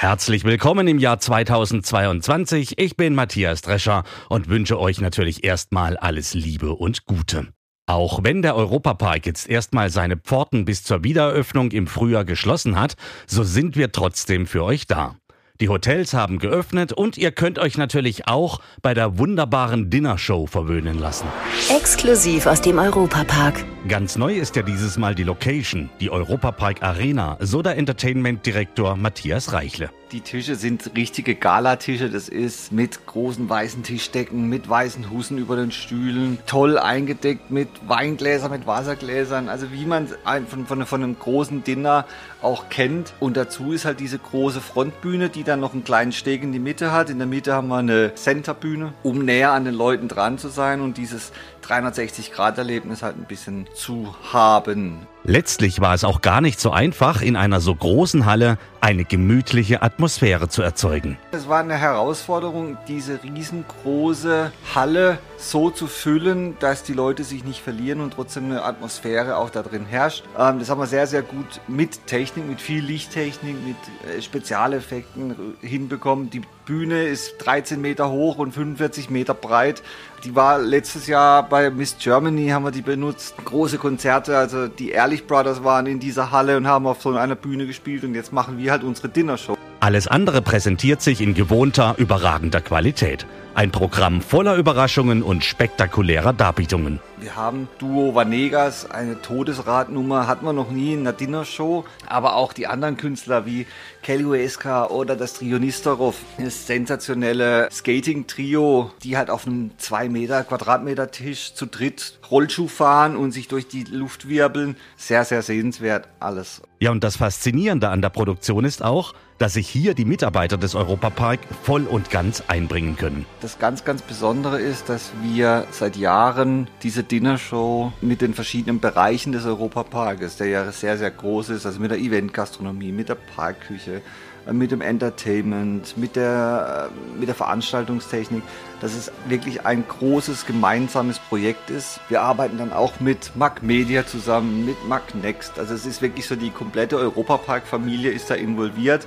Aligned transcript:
Herzlich 0.00 0.44
willkommen 0.44 0.88
im 0.88 0.98
Jahr 0.98 1.20
2022. 1.20 2.78
Ich 2.78 2.96
bin 2.96 3.14
Matthias 3.14 3.60
Drescher 3.60 4.04
und 4.30 4.48
wünsche 4.48 4.80
euch 4.80 4.98
natürlich 4.98 5.44
erstmal 5.44 5.98
alles 5.98 6.32
Liebe 6.32 6.72
und 6.72 7.04
Gute. 7.04 7.48
Auch 7.86 8.24
wenn 8.24 8.40
der 8.40 8.56
Europapark 8.56 9.26
jetzt 9.26 9.46
erstmal 9.46 9.90
seine 9.90 10.16
Pforten 10.16 10.64
bis 10.64 10.84
zur 10.84 11.04
Wiedereröffnung 11.04 11.70
im 11.72 11.86
Frühjahr 11.86 12.24
geschlossen 12.24 12.80
hat, 12.80 12.94
so 13.26 13.42
sind 13.42 13.76
wir 13.76 13.92
trotzdem 13.92 14.46
für 14.46 14.64
euch 14.64 14.86
da. 14.86 15.16
Die 15.60 15.68
Hotels 15.68 16.14
haben 16.14 16.38
geöffnet 16.38 16.92
und 16.92 17.18
ihr 17.18 17.32
könnt 17.32 17.58
euch 17.58 17.76
natürlich 17.76 18.26
auch 18.26 18.60
bei 18.80 18.94
der 18.94 19.18
wunderbaren 19.18 19.90
Dinnershow 19.90 20.46
verwöhnen 20.46 20.98
lassen. 20.98 21.26
Exklusiv 21.68 22.46
aus 22.46 22.62
dem 22.62 22.78
Europapark. 22.78 23.62
Ganz 23.86 24.16
neu 24.16 24.34
ist 24.34 24.56
ja 24.56 24.62
dieses 24.62 24.96
Mal 24.96 25.14
die 25.14 25.24
Location, 25.24 25.90
die 26.00 26.10
Europapark 26.10 26.82
Arena, 26.82 27.36
so 27.40 27.60
der 27.60 27.76
Entertainment-Direktor 27.76 28.96
Matthias 28.96 29.52
Reichle. 29.52 29.90
Die 30.12 30.22
Tische 30.22 30.56
sind 30.56 30.90
richtige 30.96 31.36
Galatische. 31.36 32.10
Das 32.10 32.28
ist 32.28 32.72
mit 32.72 33.06
großen 33.06 33.48
weißen 33.48 33.84
Tischdecken, 33.84 34.48
mit 34.48 34.68
weißen 34.68 35.08
Hussen 35.08 35.38
über 35.38 35.54
den 35.54 35.70
Stühlen, 35.70 36.38
toll 36.46 36.78
eingedeckt 36.78 37.52
mit 37.52 37.68
Weingläsern, 37.86 38.50
mit 38.50 38.66
Wassergläsern. 38.66 39.48
Also 39.48 39.70
wie 39.70 39.84
man 39.84 40.08
von, 40.48 40.66
von, 40.66 40.84
von 40.84 41.04
einem 41.04 41.16
großen 41.16 41.62
Dinner 41.62 42.06
auch 42.42 42.70
kennt. 42.70 43.12
Und 43.20 43.36
dazu 43.36 43.70
ist 43.72 43.84
halt 43.84 44.00
diese 44.00 44.18
große 44.18 44.60
Frontbühne, 44.60 45.28
die 45.28 45.44
dann 45.44 45.60
noch 45.60 45.74
einen 45.74 45.84
kleinen 45.84 46.10
Steg 46.10 46.42
in 46.42 46.50
die 46.50 46.58
Mitte 46.58 46.90
hat. 46.90 47.08
In 47.08 47.18
der 47.18 47.28
Mitte 47.28 47.54
haben 47.54 47.68
wir 47.68 47.76
eine 47.76 48.12
Centerbühne, 48.16 48.94
um 49.04 49.24
näher 49.24 49.52
an 49.52 49.64
den 49.64 49.74
Leuten 49.74 50.08
dran 50.08 50.38
zu 50.38 50.48
sein 50.48 50.80
und 50.80 50.96
dieses 50.96 51.30
360-Grad-Erlebnis 51.64 53.02
halt 53.02 53.16
ein 53.16 53.26
bisschen 53.26 53.66
zu 53.74 54.14
haben. 54.32 55.06
Letztlich 55.22 55.80
war 55.80 55.94
es 55.94 56.02
auch 56.02 56.22
gar 56.22 56.40
nicht 56.40 56.58
so 56.58 56.70
einfach, 56.70 57.20
in 57.20 57.36
einer 57.36 57.60
so 57.60 57.74
großen 57.74 58.24
Halle 58.24 58.58
eine 58.80 59.04
gemütliche 59.04 59.82
Atmosphäre 59.82 59.99
zu 60.08 60.62
erzeugen. 60.62 61.18
Es 61.32 61.48
war 61.48 61.60
eine 61.60 61.76
Herausforderung, 61.76 62.78
diese 62.88 63.22
riesengroße 63.22 64.50
Halle 64.74 65.18
so 65.36 65.70
zu 65.70 65.86
füllen, 65.86 66.56
dass 66.58 66.82
die 66.82 66.92
Leute 66.92 67.24
sich 67.24 67.44
nicht 67.44 67.60
verlieren 67.60 68.00
und 68.00 68.14
trotzdem 68.14 68.46
eine 68.46 68.62
Atmosphäre 68.62 69.36
auch 69.36 69.50
da 69.50 69.62
drin 69.62 69.86
herrscht. 69.86 70.24
Ähm, 70.38 70.58
das 70.58 70.70
haben 70.70 70.80
wir 70.80 70.86
sehr, 70.86 71.06
sehr 71.06 71.22
gut 71.22 71.60
mit 71.68 72.06
Technik, 72.06 72.46
mit 72.46 72.60
viel 72.60 72.84
Lichttechnik, 72.84 73.56
mit 73.66 73.76
äh, 74.08 74.22
Spezialeffekten 74.22 75.56
hinbekommen. 75.60 76.30
Die 76.30 76.42
Bühne 76.66 77.04
ist 77.04 77.38
13 77.38 77.80
Meter 77.80 78.10
hoch 78.10 78.38
und 78.38 78.52
45 78.52 79.10
Meter 79.10 79.34
breit. 79.34 79.82
Die 80.24 80.34
war 80.34 80.58
letztes 80.58 81.06
Jahr 81.06 81.48
bei 81.48 81.70
Miss 81.70 81.96
Germany, 81.98 82.48
haben 82.48 82.64
wir 82.64 82.70
die 82.70 82.82
benutzt. 82.82 83.34
Große 83.44 83.78
Konzerte, 83.78 84.36
also 84.36 84.68
die 84.68 84.90
Ehrlich 84.90 85.26
Brothers 85.26 85.64
waren 85.64 85.86
in 85.86 86.00
dieser 86.00 86.30
Halle 86.30 86.56
und 86.56 86.66
haben 86.66 86.86
auf 86.86 87.02
so 87.02 87.10
einer 87.10 87.34
Bühne 87.34 87.66
gespielt 87.66 88.04
und 88.04 88.14
jetzt 88.14 88.32
machen 88.32 88.58
wir 88.58 88.70
halt 88.70 88.84
unsere 88.84 89.08
Dinnershow. 89.08 89.56
Alles 89.82 90.06
andere 90.06 90.42
präsentiert 90.42 91.00
sich 91.00 91.22
in 91.22 91.32
gewohnter, 91.32 91.94
überragender 91.96 92.60
Qualität. 92.60 93.26
Ein 93.52 93.72
Programm 93.72 94.22
voller 94.22 94.54
Überraschungen 94.54 95.22
und 95.22 95.44
spektakulärer 95.44 96.32
Darbietungen. 96.32 97.00
Wir 97.18 97.34
haben 97.34 97.68
Duo 97.78 98.14
Vanegas, 98.14 98.88
eine 98.88 99.20
Todesradnummer, 99.20 100.28
hatten 100.28 100.46
wir 100.46 100.52
noch 100.52 100.70
nie 100.70 100.94
in 100.94 101.00
einer 101.00 101.12
Dinnershow. 101.12 101.84
Aber 102.06 102.36
auch 102.36 102.52
die 102.52 102.68
anderen 102.68 102.96
Künstler 102.96 103.44
wie 103.46 103.66
Kelly 104.02 104.24
Ueska 104.24 104.86
oder 104.86 105.16
das 105.16 105.34
Trio 105.34 105.58
Nistorov, 105.58 106.14
das 106.38 106.66
sensationelle 106.66 107.68
Skating-Trio, 107.70 108.92
die 109.02 109.18
halt 109.18 109.28
auf 109.30 109.46
einem 109.46 109.72
2 109.76 110.08
Meter 110.08 110.44
Quadratmeter 110.44 111.10
Tisch 111.10 111.52
zu 111.52 111.66
dritt 111.66 112.18
Rollschuh 112.30 112.68
fahren 112.68 113.16
und 113.16 113.32
sich 113.32 113.48
durch 113.48 113.66
die 113.66 113.82
Luft 113.82 114.28
wirbeln. 114.28 114.76
Sehr, 114.96 115.24
sehr 115.24 115.42
sehenswert 115.42 116.08
alles. 116.20 116.62
Ja, 116.78 116.92
und 116.92 117.04
das 117.04 117.16
Faszinierende 117.16 117.90
an 117.90 118.00
der 118.00 118.10
Produktion 118.10 118.64
ist 118.64 118.82
auch, 118.82 119.12
dass 119.36 119.54
sich 119.54 119.68
hier 119.68 119.94
die 119.94 120.04
Mitarbeiter 120.04 120.58
des 120.58 120.74
Europapark 120.74 121.40
voll 121.62 121.84
und 121.84 122.10
ganz 122.10 122.42
einbringen 122.48 122.96
können. 122.96 123.26
Das 123.40 123.58
ganz, 123.58 123.86
ganz 123.86 124.02
Besondere 124.02 124.60
ist, 124.60 124.90
dass 124.90 125.12
wir 125.22 125.66
seit 125.70 125.96
Jahren 125.96 126.68
diese 126.82 127.02
Dinnershow 127.02 127.90
mit 128.02 128.20
den 128.20 128.34
verschiedenen 128.34 128.80
Bereichen 128.80 129.32
des 129.32 129.46
Europaparkes, 129.46 130.36
der 130.36 130.48
ja 130.48 130.72
sehr, 130.72 130.98
sehr 130.98 131.10
groß 131.10 131.48
ist, 131.48 131.64
also 131.64 131.80
mit 131.80 131.90
der 131.90 131.98
Eventgastronomie, 131.98 132.92
mit 132.92 133.08
der 133.08 133.14
Parkküche, 133.14 134.02
äh, 134.46 134.52
mit 134.52 134.72
dem 134.72 134.82
Entertainment, 134.82 135.96
mit 135.96 136.16
der, 136.16 136.90
äh, 136.90 137.18
mit 137.18 137.28
der 137.28 137.34
Veranstaltungstechnik, 137.34 138.42
dass 138.82 138.94
es 138.94 139.10
wirklich 139.26 139.64
ein 139.64 139.88
großes 139.88 140.44
gemeinsames 140.44 141.18
Projekt 141.18 141.70
ist. 141.70 141.98
Wir 142.10 142.20
arbeiten 142.20 142.58
dann 142.58 142.74
auch 142.74 143.00
mit 143.00 143.34
Mac 143.36 143.62
Media 143.62 144.06
zusammen, 144.06 144.66
mit 144.66 144.76
Mac 144.86 145.14
Next. 145.14 145.58
Also 145.58 145.72
es 145.72 145.86
ist 145.86 146.02
wirklich 146.02 146.26
so 146.26 146.36
die 146.36 146.50
komplette 146.50 146.98
Europapark-Familie 146.98 148.10
ist 148.10 148.28
da 148.28 148.34
involviert. 148.34 149.06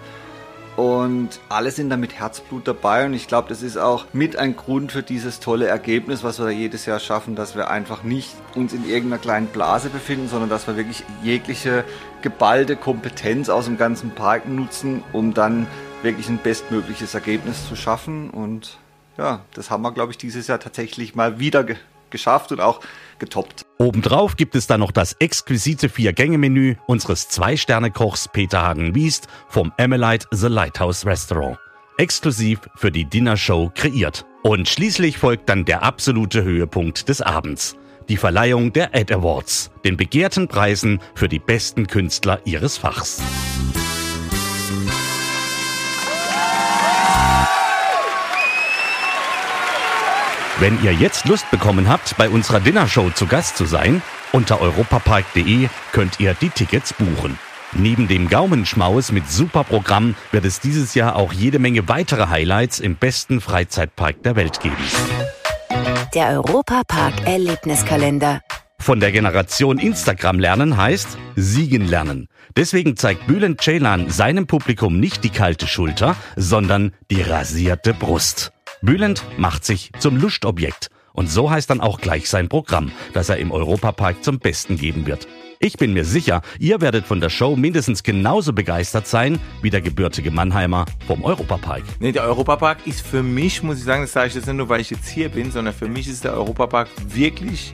Und 0.76 1.40
alle 1.50 1.70
sind 1.70 1.92
da 1.92 1.98
mit 1.98 2.14
Herzblut 2.14 2.68
dabei 2.68 3.06
und 3.06 3.14
ich 3.14 3.28
glaube, 3.28 3.48
das 3.50 3.62
ist 3.62 3.78
auch 3.78 4.06
mit 4.12 4.38
ein 4.38 4.56
Grund 4.56 4.92
für 4.92 5.04
dieses 5.04 5.40
tolle 5.40 5.68
Ergebnis, 5.68 6.24
was 6.24 6.40
wir 6.40 6.46
da 6.46 6.52
jedes 6.52 6.88
Jahr 6.88 7.00
schaffen, 7.00 7.36
dass 7.36 7.56
wir 7.56 7.70
einfach 7.70 8.02
nicht 8.02 8.34
uns 8.56 8.74
in 8.74 8.88
irgendeiner 8.88 9.22
kleinen 9.22 9.48
Blase 9.48 9.90
befinden, 9.90 10.28
sondern 10.28 10.50
dass 10.50 10.66
wir 10.66 10.76
wirklich 10.76 11.04
jegliche 11.22 11.84
geballte 12.24 12.76
Kompetenz 12.76 13.50
aus 13.50 13.66
dem 13.66 13.78
ganzen 13.78 14.12
Park 14.12 14.48
nutzen, 14.48 15.04
um 15.14 15.36
dann 15.36 15.68
wirklich 16.02 16.28
ein 16.28 16.40
bestmögliches 16.40 17.14
Ergebnis 17.14 17.68
zu 17.68 17.76
schaffen. 17.76 18.32
Und 18.32 18.80
ja, 19.18 19.42
das 19.54 19.70
haben 19.70 19.84
wir, 19.84 19.92
glaube 19.92 20.12
ich, 20.12 20.18
dieses 20.18 20.48
Jahr 20.48 20.60
tatsächlich 20.60 21.14
mal 21.14 21.40
wieder 21.40 21.64
geschafft 22.14 22.54
und 22.54 22.62
auch 22.62 22.80
getoppt. 23.20 23.66
Obendrauf 23.78 24.38
gibt 24.38 24.56
es 24.56 24.68
dann 24.68 24.80
noch 24.80 24.92
das 24.92 25.18
exquisite 25.20 25.90
Vier-Gänge-Menü 25.90 26.76
unseres 26.88 27.28
Zwei-Sterne-Kochs 27.28 28.30
Peter 28.32 28.62
Hagen-Wiest 28.62 29.28
vom 29.50 29.74
Emelite 29.78 30.26
The 30.32 30.48
Lighthouse 30.48 31.06
Restaurant. 31.06 31.58
Exklusiv 31.98 32.62
für 32.76 32.92
die 32.92 33.06
Dinnershow 33.06 33.70
kreiert. 33.76 34.26
Und 34.44 34.70
schließlich 34.70 35.18
folgt 35.18 35.50
dann 35.50 35.66
der 35.66 35.84
absolute 35.84 36.44
Höhepunkt 36.44 37.10
des 37.10 37.22
Abends. 37.22 37.76
Die 38.10 38.18
Verleihung 38.18 38.74
der 38.74 38.96
Ad 38.96 39.14
Awards, 39.14 39.72
den 39.86 39.96
begehrten 39.96 40.48
Preisen 40.48 41.00
für 41.16 41.30
die 41.30 41.40
besten 41.40 41.88
Künstler 41.88 42.42
ihres 42.46 42.78
Fachs. 42.78 43.22
Wenn 50.64 50.82
ihr 50.82 50.94
jetzt 50.94 51.28
Lust 51.28 51.52
bekommen 51.52 51.90
habt, 51.90 52.16
bei 52.16 52.30
unserer 52.30 52.62
Dinnershow 52.62 53.10
zu 53.10 53.28
Gast 53.28 53.58
zu 53.58 53.66
sein, 53.66 54.02
unter 54.32 54.62
europapark.de 54.62 55.68
könnt 55.92 56.22
ihr 56.22 56.36
die 56.36 56.50
Tickets 56.52 56.94
buchen. 56.94 57.38
Neben 57.74 58.08
dem 58.08 58.30
Gaumenschmaus 58.30 59.12
mit 59.12 59.30
super 59.30 59.66
Programm 59.66 60.16
wird 60.32 60.46
es 60.46 60.62
dieses 60.62 60.96
Jahr 60.96 61.18
auch 61.18 61.34
jede 61.34 61.60
Menge 61.60 61.90
weitere 61.90 62.28
Highlights 62.28 62.80
im 62.80 62.96
besten 62.96 63.42
Freizeitpark 63.42 64.24
der 64.24 64.38
Welt 64.38 64.62
geben. 64.62 64.78
Der 66.16 66.30
Europapark 66.30 67.28
Erlebniskalender. 67.28 68.40
Von 68.80 69.02
der 69.02 69.12
Generation 69.12 69.80
Instagram 69.80 70.40
lernen 70.40 70.78
heißt 70.78 71.18
Siegen 71.36 71.90
lernen. 71.90 72.30
Deswegen 72.56 72.96
zeigt 72.96 73.28
Bülent 73.28 73.60
Ceylan 73.60 74.10
seinem 74.10 74.48
Publikum 74.48 74.98
nicht 74.98 75.26
die 75.26 75.30
kalte 75.30 75.68
Schulter, 75.68 76.16
sondern 76.38 76.94
die 77.12 77.22
rasierte 77.22 77.94
Brust. 77.94 78.54
Bülent 78.84 79.24
macht 79.38 79.64
sich 79.64 79.92
zum 80.00 80.18
Lustobjekt. 80.18 80.90
Und 81.14 81.32
so 81.32 81.50
heißt 81.50 81.70
dann 81.70 81.80
auch 81.80 82.02
gleich 82.02 82.28
sein 82.28 82.50
Programm, 82.50 82.92
das 83.14 83.30
er 83.30 83.38
im 83.38 83.54
Europapark 83.54 84.22
zum 84.26 84.40
Besten 84.40 84.78
geben 84.78 85.06
wird. 85.06 85.26
Ich 85.60 85.78
bin 85.78 85.94
mir 85.94 86.04
sicher, 86.04 86.42
ihr 86.60 86.82
werdet 86.82 87.06
von 87.06 87.22
der 87.22 87.30
Show 87.30 87.56
mindestens 87.56 88.04
genauso 88.04 88.52
begeistert 88.52 89.08
sein 89.08 89.40
wie 89.62 89.70
der 89.70 89.80
gebürtige 89.80 90.32
Mannheimer 90.32 90.86
vom 91.08 91.24
Europapark. 91.24 91.84
Nee, 92.02 92.12
der 92.12 92.24
Europapark 92.24 92.86
ist 92.86 93.08
für 93.08 93.24
mich, 93.24 93.64
muss 93.64 93.78
ich 93.78 93.86
sagen, 93.86 94.02
das 94.02 94.12
sage 94.12 94.28
ich 94.28 94.36
jetzt 94.36 94.48
nicht 94.48 94.58
nur, 94.58 94.68
weil 94.68 94.82
ich 94.82 94.90
jetzt 94.90 95.08
hier 95.08 95.30
bin, 95.30 95.50
sondern 95.50 95.74
für 95.74 95.88
mich 95.88 96.10
ist 96.10 96.26
der 96.26 96.34
Europapark 96.34 96.90
wirklich 97.08 97.74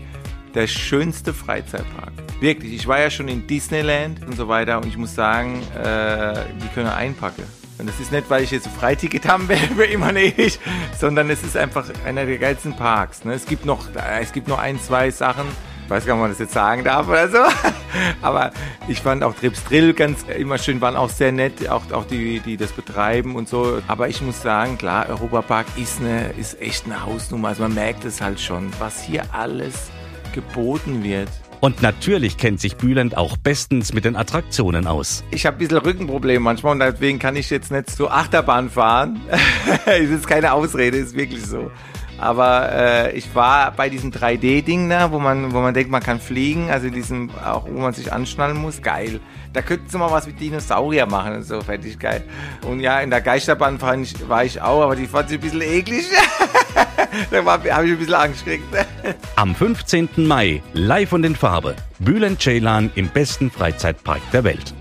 der 0.53 0.67
schönste 0.67 1.33
Freizeitpark. 1.33 2.13
Wirklich, 2.39 2.73
ich 2.73 2.85
war 2.85 2.99
ja 2.99 3.09
schon 3.09 3.29
in 3.29 3.47
Disneyland 3.47 4.23
und 4.27 4.37
so 4.37 4.47
weiter 4.47 4.77
und 4.77 4.85
ich 4.85 4.97
muss 4.97 5.15
sagen, 5.15 5.63
äh, 5.75 6.35
die 6.61 6.67
können 6.75 6.89
einpacken. 6.89 7.45
Und 7.79 7.87
das 7.87 7.99
ist 7.99 8.11
nicht, 8.11 8.29
weil 8.29 8.43
ich 8.43 8.51
jetzt 8.51 8.67
ein 8.67 8.73
Freiticket 8.73 9.25
haben 9.25 9.47
will 9.47 9.57
für 9.57 9.85
immer 9.85 10.13
ewig, 10.13 10.59
sondern 10.97 11.29
es 11.29 11.43
ist 11.43 11.55
einfach 11.55 11.85
einer 12.05 12.25
der 12.25 12.37
geilsten 12.37 12.75
Parks. 12.75 13.23
Ne? 13.23 13.33
Es, 13.33 13.45
gibt 13.45 13.65
noch, 13.65 13.87
es 14.19 14.33
gibt 14.33 14.49
noch 14.49 14.59
ein, 14.59 14.79
zwei 14.81 15.11
Sachen, 15.11 15.45
Ich 15.85 15.89
weiß 15.89 16.05
gar 16.05 16.15
nicht, 16.15 16.19
ob 16.19 16.23
man 16.23 16.31
das 16.31 16.39
jetzt 16.39 16.53
sagen 16.53 16.83
darf 16.83 17.07
oder 17.07 17.29
so. 17.29 17.37
Aber 18.21 18.51
ich 18.89 18.99
fand 18.99 19.23
auch 19.23 19.33
Trips 19.33 19.63
Drill 19.63 19.93
ganz 19.93 20.23
immer 20.23 20.57
schön, 20.57 20.81
waren 20.81 20.97
auch 20.97 21.09
sehr 21.09 21.31
nett, 21.31 21.69
auch, 21.69 21.89
auch 21.93 22.05
die, 22.05 22.41
die 22.41 22.57
das 22.57 22.73
betreiben 22.73 23.35
und 23.35 23.47
so. 23.47 23.81
Aber 23.87 24.09
ich 24.09 24.21
muss 24.21 24.41
sagen, 24.41 24.77
klar, 24.77 25.07
Europapark 25.07 25.67
ist, 25.77 26.01
eine, 26.01 26.31
ist 26.37 26.61
echt 26.61 26.85
eine 26.85 27.05
Hausnummer. 27.05 27.47
Also 27.47 27.63
man 27.63 27.73
merkt 27.73 28.03
es 28.03 28.19
halt 28.19 28.41
schon, 28.41 28.71
was 28.79 29.01
hier 29.01 29.23
alles 29.33 29.89
geboten 30.33 31.01
wird. 31.01 31.29
Und 31.61 31.81
natürlich 31.81 32.37
kennt 32.37 32.61
sich 32.61 32.77
Bülent 32.77 33.17
auch 33.17 33.35
bestens 33.35 33.91
mit 33.93 34.05
den 34.05 34.15
Attraktionen 34.15 34.87
aus. 34.87 35.23
Ich 35.31 35.45
habe 35.45 35.57
ein 35.57 35.59
bisschen 35.59 35.77
Rückenprobleme 35.77 36.39
manchmal 36.39 36.73
und 36.73 36.79
deswegen 36.79 37.19
kann 37.19 37.35
ich 37.35 37.49
jetzt 37.49 37.71
nicht 37.71 37.89
so 37.89 38.09
Achterbahn 38.09 38.69
fahren. 38.69 39.19
ist 39.85 40.11
jetzt 40.11 40.27
keine 40.27 40.53
Ausrede, 40.53 40.97
ist 40.97 41.15
wirklich 41.15 41.45
so. 41.45 41.69
Aber 42.17 42.71
äh, 42.71 43.17
ich 43.17 43.33
war 43.33 43.71
bei 43.71 43.89
diesem 43.89 44.11
3D-Ding 44.11 44.89
da, 44.89 45.11
wo 45.11 45.19
man, 45.19 45.53
wo 45.53 45.59
man 45.59 45.73
denkt, 45.73 45.89
man 45.89 46.03
kann 46.03 46.19
fliegen, 46.19 46.69
also 46.69 46.89
diesem, 46.89 47.29
auch 47.45 47.65
wo 47.65 47.79
man 47.79 47.93
sich 47.93 48.11
anschnallen 48.11 48.57
muss, 48.57 48.81
geil. 48.81 49.21
Da 49.53 49.61
könnten 49.61 49.89
sie 49.89 49.97
mal 49.97 50.11
was 50.11 50.27
mit 50.27 50.39
Dinosaurier 50.39 51.05
machen 51.05 51.35
und 51.35 51.43
so, 51.43 51.61
fertig 51.61 51.97
geil. 51.97 52.23
Und 52.67 52.81
ja, 52.81 52.99
in 52.99 53.09
der 53.09 53.21
Geisterbahn 53.21 53.81
war 53.81 54.43
ich 54.43 54.61
auch, 54.61 54.83
aber 54.83 54.95
die 54.95 55.07
fand 55.07 55.31
ich 55.31 55.37
ein 55.37 55.41
bisschen 55.41 55.61
eklig. 55.61 56.05
da 57.31 57.43
habe 57.45 57.67
ich 57.67 57.73
ein 57.73 57.97
bisschen 57.97 58.13
Angst 58.13 58.45
gekriegt. 58.45 58.65
Am 59.35 59.55
15. 59.55 60.09
Mai, 60.17 60.61
live 60.73 61.13
und 61.13 61.23
in 61.23 61.35
Farbe, 61.35 61.75
Bülent 61.99 62.41
Ceylan 62.41 62.91
im 62.95 63.09
besten 63.09 63.51
Freizeitpark 63.51 64.21
der 64.31 64.43
Welt. 64.43 64.73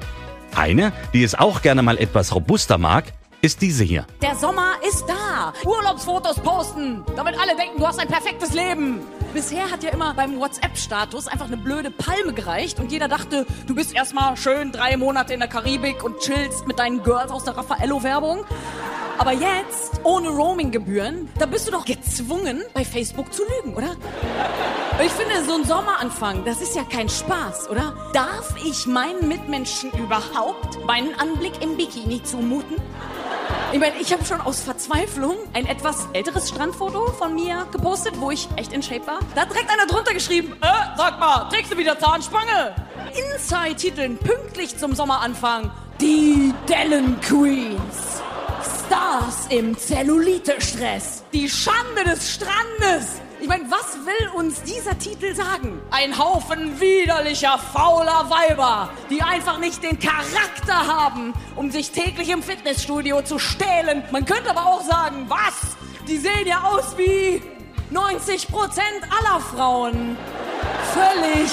Eine, 0.56 0.92
die 1.12 1.22
es 1.22 1.34
auch 1.34 1.62
gerne 1.62 1.82
mal 1.82 1.98
etwas 1.98 2.34
robuster 2.34 2.78
mag, 2.78 3.04
ist 3.40 3.62
diese 3.62 3.84
hier. 3.84 4.04
Der 4.20 4.34
Sommer 4.34 4.72
ist 4.86 5.04
da. 5.06 5.52
Urlaubsfotos 5.64 6.40
posten, 6.40 7.04
damit 7.14 7.38
alle 7.40 7.54
denken, 7.54 7.78
du 7.78 7.86
hast 7.86 8.00
ein 8.00 8.08
perfektes 8.08 8.52
Leben. 8.52 9.00
Bisher 9.32 9.70
hat 9.70 9.84
ja 9.84 9.90
immer 9.90 10.14
beim 10.14 10.40
WhatsApp-Status 10.40 11.28
einfach 11.28 11.46
eine 11.46 11.56
blöde 11.56 11.90
Palme 11.92 12.32
gereicht 12.32 12.80
und 12.80 12.90
jeder 12.90 13.06
dachte, 13.06 13.46
du 13.66 13.74
bist 13.74 13.94
erstmal 13.94 14.36
schön 14.36 14.72
drei 14.72 14.96
Monate 14.96 15.34
in 15.34 15.40
der 15.40 15.48
Karibik 15.48 16.02
und 16.02 16.18
chillst 16.18 16.66
mit 16.66 16.78
deinen 16.78 17.02
Girls 17.04 17.30
aus 17.30 17.44
der 17.44 17.56
Raffaello-Werbung. 17.56 18.44
Aber 19.18 19.32
jetzt, 19.32 20.00
ohne 20.04 20.28
Roaming-Gebühren, 20.28 21.28
da 21.38 21.46
bist 21.46 21.66
du 21.66 21.72
doch 21.72 21.84
gezwungen, 21.84 22.62
bei 22.72 22.84
Facebook 22.84 23.32
zu 23.32 23.42
lügen, 23.42 23.74
oder? 23.74 23.96
Ich 25.04 25.10
finde, 25.10 25.44
so 25.44 25.54
ein 25.54 25.64
Sommeranfang, 25.64 26.44
das 26.44 26.60
ist 26.60 26.76
ja 26.76 26.84
kein 26.84 27.08
Spaß, 27.08 27.68
oder? 27.68 28.10
Darf 28.12 28.54
ich 28.64 28.86
meinen 28.86 29.26
Mitmenschen 29.26 29.90
überhaupt 29.92 30.84
meinen 30.86 31.18
Anblick 31.18 31.60
im 31.62 31.76
Bikini 31.76 32.22
zumuten? 32.22 32.76
Ich 33.72 33.80
meine, 33.80 33.96
ich 34.00 34.12
habe 34.12 34.24
schon 34.24 34.40
aus 34.40 34.60
Verzweiflung 34.60 35.36
ein 35.52 35.66
etwas 35.66 36.06
älteres 36.12 36.48
Strandfoto 36.48 37.12
von 37.12 37.34
mir 37.34 37.66
gepostet, 37.72 38.14
wo 38.20 38.30
ich 38.30 38.48
echt 38.56 38.72
in 38.72 38.82
Shape 38.82 39.06
war. 39.06 39.18
Da 39.34 39.42
hat 39.42 39.50
direkt 39.50 39.70
einer 39.70 39.86
drunter 39.86 40.14
geschrieben, 40.14 40.54
äh, 40.60 40.66
sag 40.96 41.18
mal, 41.18 41.48
trägst 41.50 41.72
du 41.72 41.76
wieder 41.76 41.98
Zahnspange? 41.98 42.74
Inside-Titeln 43.34 44.16
pünktlich 44.18 44.78
zum 44.78 44.94
Sommeranfang. 44.94 45.70
Die 46.00 46.54
Dellen 46.68 47.20
Queens. 47.20 48.22
Stars 48.88 49.48
im 49.50 49.76
Zellulite-Stress. 49.76 51.22
Die 51.34 51.46
Schande 51.46 52.04
des 52.06 52.36
Strandes. 52.36 53.20
Ich 53.38 53.46
meine, 53.46 53.64
was 53.64 53.98
will 54.06 54.28
uns 54.34 54.62
dieser 54.62 54.98
Titel 54.98 55.34
sagen? 55.34 55.78
Ein 55.90 56.18
Haufen 56.18 56.80
widerlicher, 56.80 57.58
fauler 57.58 58.30
Weiber, 58.30 58.88
die 59.10 59.20
einfach 59.20 59.58
nicht 59.58 59.82
den 59.82 59.98
Charakter 59.98 60.86
haben, 60.86 61.34
um 61.54 61.70
sich 61.70 61.90
täglich 61.90 62.30
im 62.30 62.42
Fitnessstudio 62.42 63.20
zu 63.20 63.38
stählen. 63.38 64.04
Man 64.10 64.24
könnte 64.24 64.50
aber 64.50 64.64
auch 64.64 64.80
sagen, 64.80 65.26
was? 65.28 65.76
Die 66.08 66.16
sehen 66.16 66.46
ja 66.46 66.62
aus 66.62 66.96
wie 66.96 67.42
90 67.90 68.48
Prozent 68.48 69.02
aller 69.10 69.40
Frauen. 69.40 70.16
Völlig 70.94 71.50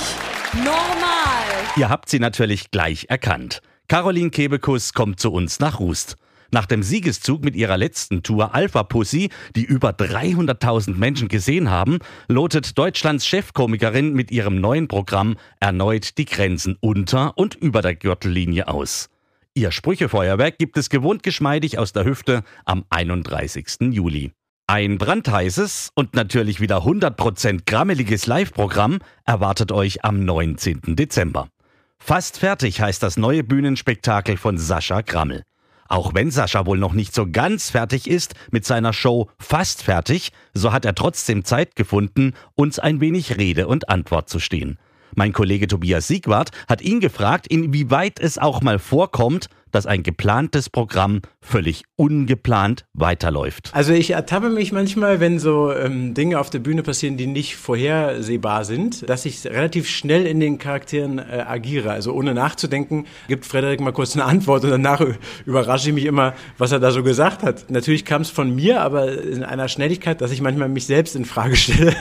normal. 0.64 1.44
Ihr 1.76 1.90
habt 1.90 2.08
sie 2.08 2.20
natürlich 2.20 2.72
gleich 2.72 3.08
erkannt. 3.10 3.62
Caroline 3.90 4.30
Kebekus 4.30 4.94
kommt 4.94 5.20
zu 5.20 5.34
uns 5.34 5.60
nach 5.60 5.82
Rust. 5.82 6.16
Nach 6.52 6.66
dem 6.66 6.84
Siegeszug 6.84 7.44
mit 7.44 7.56
ihrer 7.56 7.78
letzten 7.78 8.24
Tour 8.24 8.54
Alpha 8.54 8.84
Pussy, 8.84 9.30
die 9.56 9.64
über 9.64 9.92
300.000 9.92 10.96
Menschen 10.96 11.28
gesehen 11.28 11.70
haben, 11.70 12.00
lotet 12.28 12.78
Deutschlands 12.78 13.26
Chefkomikerin 13.28 14.14
mit 14.14 14.32
ihrem 14.32 14.60
neuen 14.62 14.88
Programm 14.88 15.36
erneut 15.60 16.18
die 16.18 16.26
Grenzen 16.26 16.78
unter 16.80 17.38
und 17.38 17.56
über 17.56 17.82
der 17.82 17.96
Gürtellinie 17.96 18.68
aus. 18.68 19.10
Ihr 19.54 19.72
Sprüchefeuerwerk 19.72 20.58
gibt 20.58 20.78
es 20.78 20.90
gewohnt 20.90 21.24
geschmeidig 21.24 21.78
aus 21.80 21.94
der 21.94 22.04
Hüfte 22.04 22.44
am 22.66 22.84
31. 22.90 23.94
Juli. 23.94 24.32
Ein 24.68 24.98
brandheißes 24.98 25.92
und 25.94 26.16
natürlich 26.16 26.60
wieder 26.60 26.80
100% 26.80 27.62
grammeliges 27.66 28.26
Live-Programm 28.26 29.00
erwartet 29.24 29.72
euch 29.72 30.04
am 30.04 30.26
19. 30.26 30.96
Dezember. 30.96 31.48
Fast 32.00 32.40
fertig 32.40 32.82
heißt 32.82 33.02
das 33.02 33.16
neue 33.16 33.44
Bühnenspektakel 33.44 34.38
von 34.38 34.58
Sascha 34.58 35.02
Grammel. 35.02 35.44
Auch 35.88 36.14
wenn 36.14 36.32
Sascha 36.32 36.66
wohl 36.66 36.78
noch 36.78 36.94
nicht 36.94 37.14
so 37.14 37.28
ganz 37.30 37.70
fertig 37.70 38.10
ist 38.10 38.34
mit 38.52 38.66
seiner 38.66 38.94
Show 38.94 39.30
Fast 39.38 39.84
fertig, 39.84 40.32
so 40.54 40.72
hat 40.72 40.86
er 40.86 40.96
trotzdem 40.96 41.46
Zeit 41.46 41.76
gefunden, 41.76 42.34
uns 42.56 42.80
ein 42.80 43.02
wenig 43.02 43.38
Rede 43.38 43.68
und 43.68 43.90
Antwort 43.90 44.30
zu 44.30 44.40
stehen. 44.40 44.80
Mein 45.16 45.32
Kollege 45.32 45.68
Tobias 45.68 46.08
Siegwart 46.08 46.52
hat 46.68 46.82
ihn 46.82 47.00
gefragt, 47.00 47.48
inwieweit 47.48 48.20
es 48.20 48.38
auch 48.38 48.62
mal 48.62 48.80
vorkommt, 48.80 49.48
dass 49.76 49.86
ein 49.86 50.04
geplantes 50.04 50.70
Programm 50.70 51.22
völlig 51.42 51.84
ungeplant 51.98 52.86
weiterläuft. 52.94 53.72
Also 53.74 53.94
ich 53.94 54.12
ertappe 54.12 54.50
mich 54.50 54.72
manchmal, 54.72 55.20
wenn 55.20 55.38
so 55.38 55.72
ähm, 55.72 56.14
Dinge 56.14 56.40
auf 56.40 56.50
der 56.50 56.60
Bühne 56.60 56.82
passieren, 56.82 57.18
die 57.18 57.28
nicht 57.28 57.58
vorhersehbar 57.58 58.66
sind, 58.66 59.08
dass 59.10 59.26
ich 59.26 59.46
relativ 59.46 59.88
schnell 59.90 60.26
in 60.26 60.40
den 60.40 60.58
Charakteren 60.58 61.20
äh, 61.20 61.44
agiere. 61.46 61.92
Also 61.92 62.14
ohne 62.14 62.34
nachzudenken, 62.34 63.06
gibt 63.28 63.46
Frederik 63.46 63.82
mal 63.82 63.92
kurz 63.92 64.16
eine 64.16 64.26
Antwort 64.26 64.64
und 64.64 64.72
danach 64.72 65.06
überrasche 65.46 65.90
ich 65.90 65.96
mich 65.96 66.06
immer, 66.06 66.34
was 66.58 66.72
er 66.72 66.80
da 66.80 66.92
so 66.92 67.04
gesagt 67.04 67.44
hat. 67.44 67.70
Natürlich 67.70 68.06
kam 68.06 68.22
es 68.22 68.30
von 68.30 68.56
mir, 68.56 68.82
aber 68.82 69.12
in 69.22 69.44
einer 69.44 69.68
Schnelligkeit, 69.68 70.22
dass 70.22 70.32
ich 70.32 70.42
manchmal 70.42 70.70
mich 70.70 70.86
selbst 70.86 71.16
in 71.16 71.26
Frage 71.26 71.56
stelle, 71.58 71.94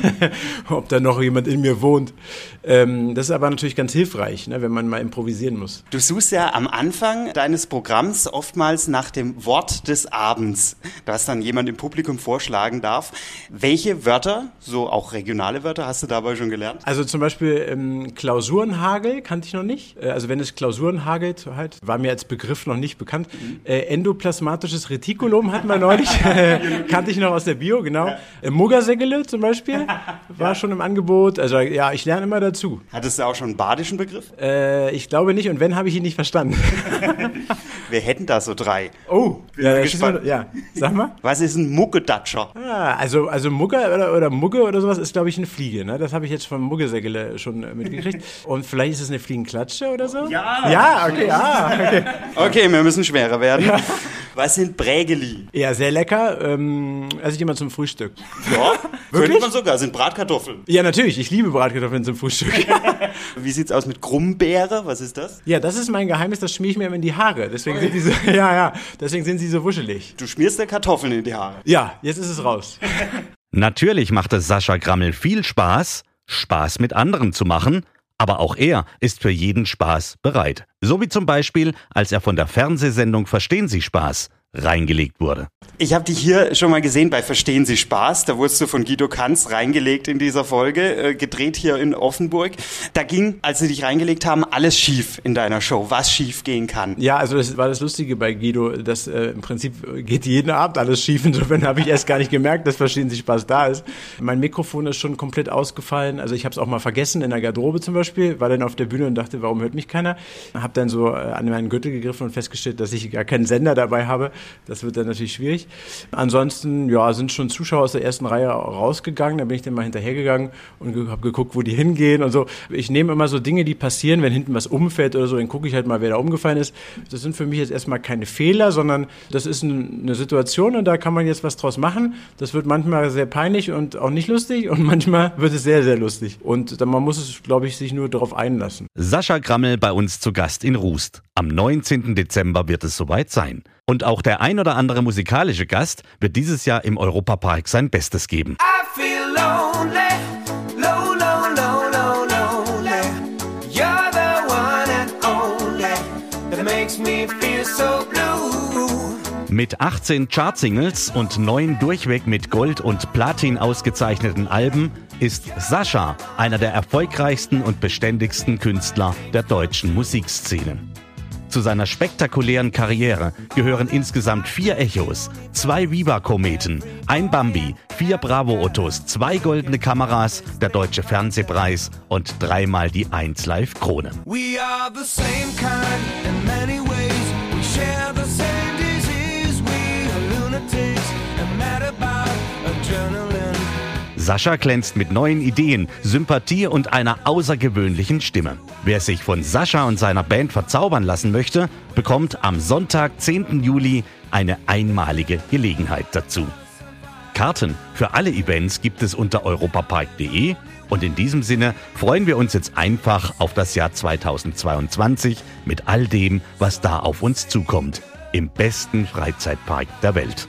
ob 0.70 0.88
da 0.88 1.00
noch 1.00 1.20
jemand 1.20 1.48
in 1.48 1.60
mir 1.60 1.82
wohnt. 1.82 2.14
Ähm, 2.62 3.14
das 3.14 3.26
ist 3.26 3.30
aber 3.32 3.50
natürlich 3.50 3.76
ganz 3.76 3.92
hilfreich, 3.92 4.46
ne, 4.46 4.62
wenn 4.62 4.72
man 4.72 4.88
mal 4.88 5.00
improvisieren 5.00 5.58
muss. 5.58 5.84
Du 5.90 5.98
suchst 5.98 6.32
ja 6.32 6.54
am 6.54 6.66
Anfang 6.66 7.32
deines 7.34 7.63
Programms 7.66 8.26
oftmals 8.32 8.88
nach 8.88 9.10
dem 9.10 9.44
Wort 9.44 9.88
des 9.88 10.10
Abends, 10.10 10.76
das 11.04 11.26
dann 11.26 11.42
jemand 11.42 11.68
im 11.68 11.76
Publikum 11.76 12.18
vorschlagen 12.18 12.80
darf. 12.80 13.12
Welche 13.50 14.04
Wörter, 14.04 14.46
so 14.60 14.88
auch 14.88 15.12
regionale 15.12 15.64
Wörter, 15.64 15.86
hast 15.86 16.02
du 16.02 16.06
dabei 16.06 16.36
schon 16.36 16.50
gelernt? 16.50 16.80
Also 16.84 17.04
zum 17.04 17.20
Beispiel 17.20 17.66
ähm, 17.68 18.14
Klausurenhagel 18.14 19.22
kannte 19.22 19.46
ich 19.46 19.54
noch 19.54 19.62
nicht. 19.62 19.96
Äh, 20.00 20.10
also 20.10 20.28
wenn 20.28 20.40
es 20.40 20.54
Klausuren 20.54 21.04
hagelt, 21.04 21.46
halt, 21.56 21.78
war 21.82 21.98
mir 21.98 22.10
als 22.10 22.24
Begriff 22.24 22.66
noch 22.66 22.76
nicht 22.76 22.98
bekannt. 22.98 23.28
Äh, 23.64 23.80
endoplasmatisches 23.86 24.90
Retikulum 24.90 25.52
hatten 25.52 25.68
wir 25.68 25.78
neulich, 25.78 26.08
kannte 26.88 27.10
ich 27.10 27.16
noch 27.16 27.32
aus 27.32 27.44
der 27.44 27.54
Bio, 27.54 27.82
genau. 27.82 28.08
Äh, 28.42 28.50
Muggersägele 28.50 29.24
zum 29.26 29.40
Beispiel 29.40 29.86
war 30.28 30.54
schon 30.54 30.72
im 30.72 30.80
Angebot. 30.80 31.38
Also 31.38 31.58
ja, 31.58 31.92
ich 31.92 32.04
lerne 32.04 32.24
immer 32.24 32.40
dazu. 32.40 32.80
Hattest 32.92 33.18
du 33.18 33.24
auch 33.24 33.34
schon 33.34 33.48
einen 33.48 33.56
badischen 33.56 33.98
Begriff? 33.98 34.32
Äh, 34.40 34.94
ich 34.94 35.08
glaube 35.08 35.34
nicht 35.34 35.48
und 35.48 35.60
wenn, 35.60 35.76
habe 35.76 35.88
ich 35.88 35.96
ihn 35.96 36.02
nicht 36.02 36.14
verstanden. 36.14 36.56
Wir 37.90 38.00
hätten 38.00 38.26
da 38.26 38.40
so 38.40 38.54
drei. 38.54 38.90
Oh, 39.10 39.36
ja, 39.56 39.80
gespannt. 39.80 40.22
Mal, 40.22 40.26
ja, 40.26 40.46
sag 40.74 40.92
mal. 40.94 41.12
Was 41.22 41.40
ist 41.40 41.56
ein 41.56 41.70
Muggedatscher? 41.70 42.50
Ah, 42.54 42.94
also, 42.96 43.28
also 43.28 43.50
Mugge 43.50 43.76
oder, 43.76 44.14
oder 44.16 44.30
Mugge 44.30 44.62
oder 44.62 44.80
sowas 44.80 44.98
ist, 44.98 45.12
glaube 45.12 45.28
ich, 45.28 45.36
eine 45.36 45.46
Fliege. 45.46 45.84
Ne? 45.84 45.98
Das 45.98 46.12
habe 46.12 46.24
ich 46.24 46.30
jetzt 46.30 46.46
vom 46.46 46.62
Muggesägele 46.62 47.38
schon 47.38 47.62
äh, 47.62 47.74
mitgekriegt. 47.74 48.24
Und 48.44 48.64
vielleicht 48.64 48.94
ist 48.94 49.02
es 49.02 49.10
eine 49.10 49.18
Fliegenklatsche 49.18 49.88
oder 49.88 50.08
so? 50.08 50.28
Ja. 50.28 50.70
Ja, 50.70 51.06
okay, 51.10 51.30
ah, 51.30 51.72
okay. 51.74 52.04
Okay, 52.36 52.72
wir 52.72 52.82
müssen 52.82 53.04
schwerer 53.04 53.40
werden. 53.40 53.70
Was 54.34 54.56
sind 54.56 54.76
Prägeli? 54.76 55.46
Ja, 55.52 55.74
sehr 55.74 55.90
lecker. 55.92 56.40
Ähm, 56.40 57.08
esse 57.22 57.36
ich 57.36 57.40
immer 57.42 57.54
zum 57.54 57.70
Frühstück. 57.70 58.12
Ja, 58.52 58.72
Wirklich? 59.10 59.30
könnte 59.30 59.40
man 59.40 59.50
sogar. 59.52 59.78
Sind 59.78 59.92
Bratkartoffeln. 59.92 60.62
Ja, 60.66 60.82
natürlich. 60.82 61.18
Ich 61.18 61.30
liebe 61.30 61.50
Bratkartoffeln 61.50 62.04
zum 62.04 62.16
Frühstück. 62.16 62.52
Wie 63.36 63.52
sieht's 63.52 63.70
aus 63.70 63.86
mit 63.86 64.00
Krummbeere? 64.00 64.82
Was 64.86 65.00
ist 65.00 65.16
das? 65.16 65.40
ja, 65.44 65.60
das 65.60 65.76
ist 65.76 65.88
mein 65.88 66.08
Geheimnis. 66.08 66.40
Das 66.40 66.52
schmier 66.52 66.70
ich 66.70 66.76
mir 66.78 66.86
immer 66.86 66.96
in 66.96 67.02
die 67.02 67.14
Haare. 67.14 67.48
Deswegen 67.48 67.78
sind 67.78 67.94
die 67.94 68.00
so, 68.00 68.10
ja, 68.26 68.54
ja. 68.54 68.72
Deswegen 69.00 69.24
sind 69.24 69.38
sie 69.38 69.48
so 69.48 69.62
wuschelig. 69.62 70.14
Du 70.16 70.26
schmierst 70.26 70.58
dir 70.58 70.66
Kartoffeln 70.66 71.12
in 71.12 71.24
die 71.24 71.34
Haare. 71.34 71.56
Ja, 71.64 71.98
jetzt 72.02 72.18
ist 72.18 72.28
es 72.28 72.42
raus. 72.42 72.78
Natürlich 73.52 74.10
macht 74.10 74.32
es 74.32 74.48
Sascha 74.48 74.78
Grammel 74.78 75.12
viel 75.12 75.44
Spaß, 75.44 76.02
Spaß 76.26 76.80
mit 76.80 76.92
anderen 76.92 77.32
zu 77.32 77.44
machen, 77.44 77.84
aber 78.24 78.40
auch 78.40 78.56
er 78.56 78.86
ist 79.00 79.20
für 79.20 79.28
jeden 79.28 79.66
Spaß 79.66 80.16
bereit. 80.22 80.64
So 80.80 80.98
wie 81.02 81.10
zum 81.10 81.26
Beispiel, 81.26 81.74
als 81.90 82.10
er 82.10 82.22
von 82.22 82.36
der 82.36 82.46
Fernsehsendung 82.46 83.26
Verstehen 83.26 83.68
Sie 83.68 83.82
Spaß 83.82 84.30
reingelegt 84.54 85.20
wurde. 85.20 85.48
Ich 85.76 85.92
habe 85.92 86.04
dich 86.04 86.18
hier 86.18 86.54
schon 86.54 86.70
mal 86.70 86.80
gesehen 86.80 87.10
bei 87.10 87.22
Verstehen 87.22 87.66
Sie 87.66 87.76
Spaß. 87.76 88.26
Da 88.26 88.38
wurdest 88.38 88.60
du 88.60 88.66
von 88.68 88.84
Guido 88.84 89.08
Kanz 89.08 89.50
reingelegt 89.50 90.06
in 90.06 90.20
dieser 90.20 90.44
Folge, 90.44 90.94
äh, 90.94 91.14
gedreht 91.14 91.56
hier 91.56 91.76
in 91.78 91.94
Offenburg. 91.94 92.52
Da 92.92 93.02
ging, 93.02 93.38
als 93.42 93.58
sie 93.58 93.66
dich 93.66 93.82
reingelegt 93.82 94.24
haben, 94.24 94.44
alles 94.44 94.78
schief 94.78 95.20
in 95.24 95.34
deiner 95.34 95.60
Show, 95.60 95.86
was 95.88 96.12
schief 96.12 96.44
gehen 96.44 96.68
kann. 96.68 96.94
Ja, 96.98 97.16
also 97.16 97.36
das 97.36 97.56
war 97.56 97.66
das 97.66 97.80
Lustige 97.80 98.14
bei 98.14 98.34
Guido, 98.34 98.70
dass 98.70 99.08
äh, 99.08 99.30
im 99.30 99.40
Prinzip 99.40 100.06
geht 100.06 100.26
jeden 100.26 100.50
Abend 100.50 100.78
alles 100.78 101.02
schief. 101.02 101.24
Insofern 101.24 101.64
habe 101.64 101.80
ich 101.80 101.88
erst 101.88 102.06
gar 102.06 102.18
nicht 102.18 102.30
gemerkt, 102.30 102.66
dass 102.68 102.76
Verstehen 102.76 103.10
Sie 103.10 103.16
Spaß 103.16 103.46
da 103.46 103.66
ist. 103.66 103.84
Mein 104.20 104.38
Mikrofon 104.38 104.86
ist 104.86 104.98
schon 104.98 105.16
komplett 105.16 105.48
ausgefallen. 105.48 106.20
Also 106.20 106.36
ich 106.36 106.44
habe 106.44 106.52
es 106.52 106.58
auch 106.58 106.66
mal 106.66 106.78
vergessen 106.78 107.22
in 107.22 107.30
der 107.30 107.40
Garderobe 107.40 107.80
zum 107.80 107.94
Beispiel, 107.94 108.38
war 108.38 108.48
dann 108.48 108.62
auf 108.62 108.76
der 108.76 108.84
Bühne 108.84 109.08
und 109.08 109.16
dachte, 109.16 109.42
warum 109.42 109.60
hört 109.60 109.74
mich 109.74 109.88
keiner? 109.88 110.16
Habe 110.54 110.72
dann 110.74 110.88
so 110.88 111.08
äh, 111.08 111.16
an 111.16 111.48
meinen 111.48 111.68
Gürtel 111.68 111.90
gegriffen 111.90 112.28
und 112.28 112.32
festgestellt, 112.32 112.78
dass 112.78 112.92
ich 112.92 113.10
gar 113.10 113.24
keinen 113.24 113.46
Sender 113.46 113.74
dabei 113.74 114.06
habe. 114.06 114.30
Das 114.66 114.82
wird 114.82 114.96
dann 114.96 115.06
natürlich 115.06 115.34
schwierig. 115.34 115.66
Ansonsten, 116.10 116.88
ja, 116.88 117.12
sind 117.12 117.32
schon 117.32 117.50
Zuschauer 117.50 117.82
aus 117.82 117.92
der 117.92 118.02
ersten 118.02 118.26
Reihe 118.26 118.48
rausgegangen. 118.48 119.38
Da 119.38 119.44
bin 119.44 119.56
ich 119.56 119.62
dann 119.62 119.74
mal 119.74 119.82
hinterhergegangen 119.82 120.50
und 120.78 121.08
habe 121.08 121.22
geguckt, 121.22 121.54
wo 121.54 121.62
die 121.62 121.74
hingehen 121.74 122.22
und 122.22 122.30
so. 122.30 122.46
Ich 122.70 122.90
nehme 122.90 123.12
immer 123.12 123.28
so 123.28 123.38
Dinge, 123.38 123.64
die 123.64 123.74
passieren, 123.74 124.22
wenn 124.22 124.32
hinten 124.32 124.54
was 124.54 124.66
umfällt 124.66 125.16
oder 125.16 125.26
so, 125.26 125.36
dann 125.36 125.48
gucke 125.48 125.68
ich 125.68 125.74
halt 125.74 125.86
mal, 125.86 126.00
wer 126.00 126.10
da 126.10 126.16
umgefallen 126.16 126.58
ist. 126.58 126.74
Das 127.10 127.20
sind 127.20 127.36
für 127.36 127.46
mich 127.46 127.58
jetzt 127.58 127.70
erstmal 127.70 128.00
keine 128.00 128.26
Fehler, 128.26 128.72
sondern 128.72 129.06
das 129.30 129.46
ist 129.46 129.62
eine 129.62 130.14
Situation 130.14 130.76
und 130.76 130.84
da 130.84 130.96
kann 130.96 131.14
man 131.14 131.26
jetzt 131.26 131.44
was 131.44 131.56
draus 131.56 131.78
machen. 131.78 132.14
Das 132.38 132.54
wird 132.54 132.66
manchmal 132.66 133.10
sehr 133.10 133.26
peinlich 133.26 133.70
und 133.70 133.96
auch 133.96 134.10
nicht 134.10 134.28
lustig 134.28 134.68
und 134.68 134.82
manchmal 134.84 135.32
wird 135.36 135.52
es 135.54 135.62
sehr, 135.62 135.82
sehr 135.82 135.96
lustig. 135.96 136.38
Und 136.42 136.80
dann, 136.80 136.88
man 136.88 137.02
muss 137.02 137.18
es, 137.18 137.42
glaube 137.42 137.66
ich, 137.66 137.76
sich 137.76 137.92
nur 137.92 138.08
darauf 138.08 138.34
einlassen. 138.34 138.86
Sascha 138.94 139.38
Grammel 139.38 139.78
bei 139.78 139.92
uns 139.92 140.20
zu 140.20 140.32
Gast 140.32 140.64
in 140.64 140.74
Rust. 140.74 141.22
Am 141.36 141.48
19. 141.48 142.14
Dezember 142.14 142.68
wird 142.68 142.84
es 142.84 142.96
soweit 142.96 143.28
sein. 143.28 143.64
Und 143.86 144.04
auch 144.04 144.22
der 144.22 144.40
ein 144.40 144.60
oder 144.60 144.76
andere 144.76 145.02
musikalische 145.02 145.66
Gast 145.66 146.04
wird 146.20 146.36
dieses 146.36 146.64
Jahr 146.64 146.84
im 146.84 146.96
Europapark 146.96 147.66
sein 147.66 147.90
Bestes 147.90 148.28
geben. 148.28 148.56
I 148.60 148.84
feel 148.94 149.34
lonely, 149.34 149.98
low, 150.76 151.12
low, 151.12 151.48
low, 151.56 151.90
low, 151.90 152.24
lonely. 152.24 153.02
You're 153.68 154.12
the 154.12 154.46
one 154.46 154.88
and 154.88 155.12
only 155.24 155.82
that 156.52 156.64
makes 156.64 156.98
me 156.98 157.26
feel 157.40 157.64
so 157.64 158.06
blue. 158.08 159.18
Mit 159.48 159.80
18 159.80 160.28
Chartsingles 160.28 161.10
und 161.10 161.40
neun 161.40 161.80
durchweg 161.80 162.28
mit 162.28 162.50
Gold 162.50 162.80
und 162.80 163.12
Platin 163.12 163.58
ausgezeichneten 163.58 164.46
Alben 164.46 164.92
ist 165.18 165.46
Sascha 165.58 166.16
einer 166.36 166.58
der 166.58 166.72
erfolgreichsten 166.72 167.60
und 167.60 167.80
beständigsten 167.80 168.60
Künstler 168.60 169.16
der 169.32 169.42
deutschen 169.42 169.94
Musikszene. 169.94 170.78
Zu 171.54 171.60
seiner 171.60 171.86
spektakulären 171.86 172.72
Karriere 172.72 173.32
gehören 173.54 173.86
insgesamt 173.86 174.48
vier 174.48 174.76
Echos, 174.76 175.30
zwei 175.52 175.88
Viva-Kometen, 175.92 176.82
ein 177.06 177.30
Bambi, 177.30 177.76
vier 177.96 178.18
Bravo-Ottos, 178.18 179.06
zwei 179.06 179.36
goldene 179.36 179.78
Kameras, 179.78 180.42
der 180.60 180.70
Deutsche 180.70 181.04
Fernsehpreis 181.04 181.92
und 182.08 182.34
dreimal 182.40 182.90
die 182.90 183.06
1 183.08 183.46
Live 183.46 183.74
Krone. 183.74 184.10
We 184.24 184.60
are 184.60 184.90
the 184.92 185.04
same 185.04 185.54
kind 185.56 186.02
in 186.26 186.44
many 186.44 186.80
ways. 186.80 187.14
We 187.54 187.62
share 187.62 188.12
the 188.12 188.28
same 188.28 188.76
disease. 188.76 189.62
We 189.62 190.10
are 190.10 190.40
lunatics 190.40 191.08
and 191.38 191.56
mad 191.56 191.82
about 191.84 192.34
adrenaline. 192.66 193.33
Sascha 194.24 194.56
glänzt 194.56 194.96
mit 194.96 195.12
neuen 195.12 195.42
Ideen, 195.42 195.86
Sympathie 196.02 196.66
und 196.66 196.94
einer 196.94 197.18
außergewöhnlichen 197.24 198.22
Stimme. 198.22 198.56
Wer 198.82 199.00
sich 199.00 199.22
von 199.22 199.42
Sascha 199.42 199.84
und 199.84 199.98
seiner 199.98 200.22
Band 200.22 200.50
verzaubern 200.50 201.02
lassen 201.02 201.30
möchte, 201.30 201.68
bekommt 201.94 202.42
am 202.42 202.58
Sonntag, 202.58 203.20
10. 203.20 203.62
Juli, 203.62 204.02
eine 204.30 204.56
einmalige 204.64 205.40
Gelegenheit 205.50 206.06
dazu. 206.12 206.46
Karten 207.34 207.74
für 207.92 208.14
alle 208.14 208.30
Events 208.30 208.80
gibt 208.80 209.02
es 209.02 209.14
unter 209.14 209.44
europapark.de 209.44 210.56
und 210.88 211.02
in 211.02 211.14
diesem 211.14 211.42
Sinne 211.42 211.74
freuen 211.94 212.26
wir 212.26 212.38
uns 212.38 212.54
jetzt 212.54 212.78
einfach 212.78 213.34
auf 213.40 213.52
das 213.52 213.74
Jahr 213.74 213.92
2022 213.92 215.36
mit 215.66 215.86
all 215.86 216.06
dem, 216.06 216.40
was 216.58 216.80
da 216.80 216.98
auf 216.98 217.20
uns 217.20 217.46
zukommt. 217.48 218.00
Im 218.32 218.48
besten 218.48 219.06
Freizeitpark 219.06 219.86
der 220.00 220.14
Welt. 220.14 220.48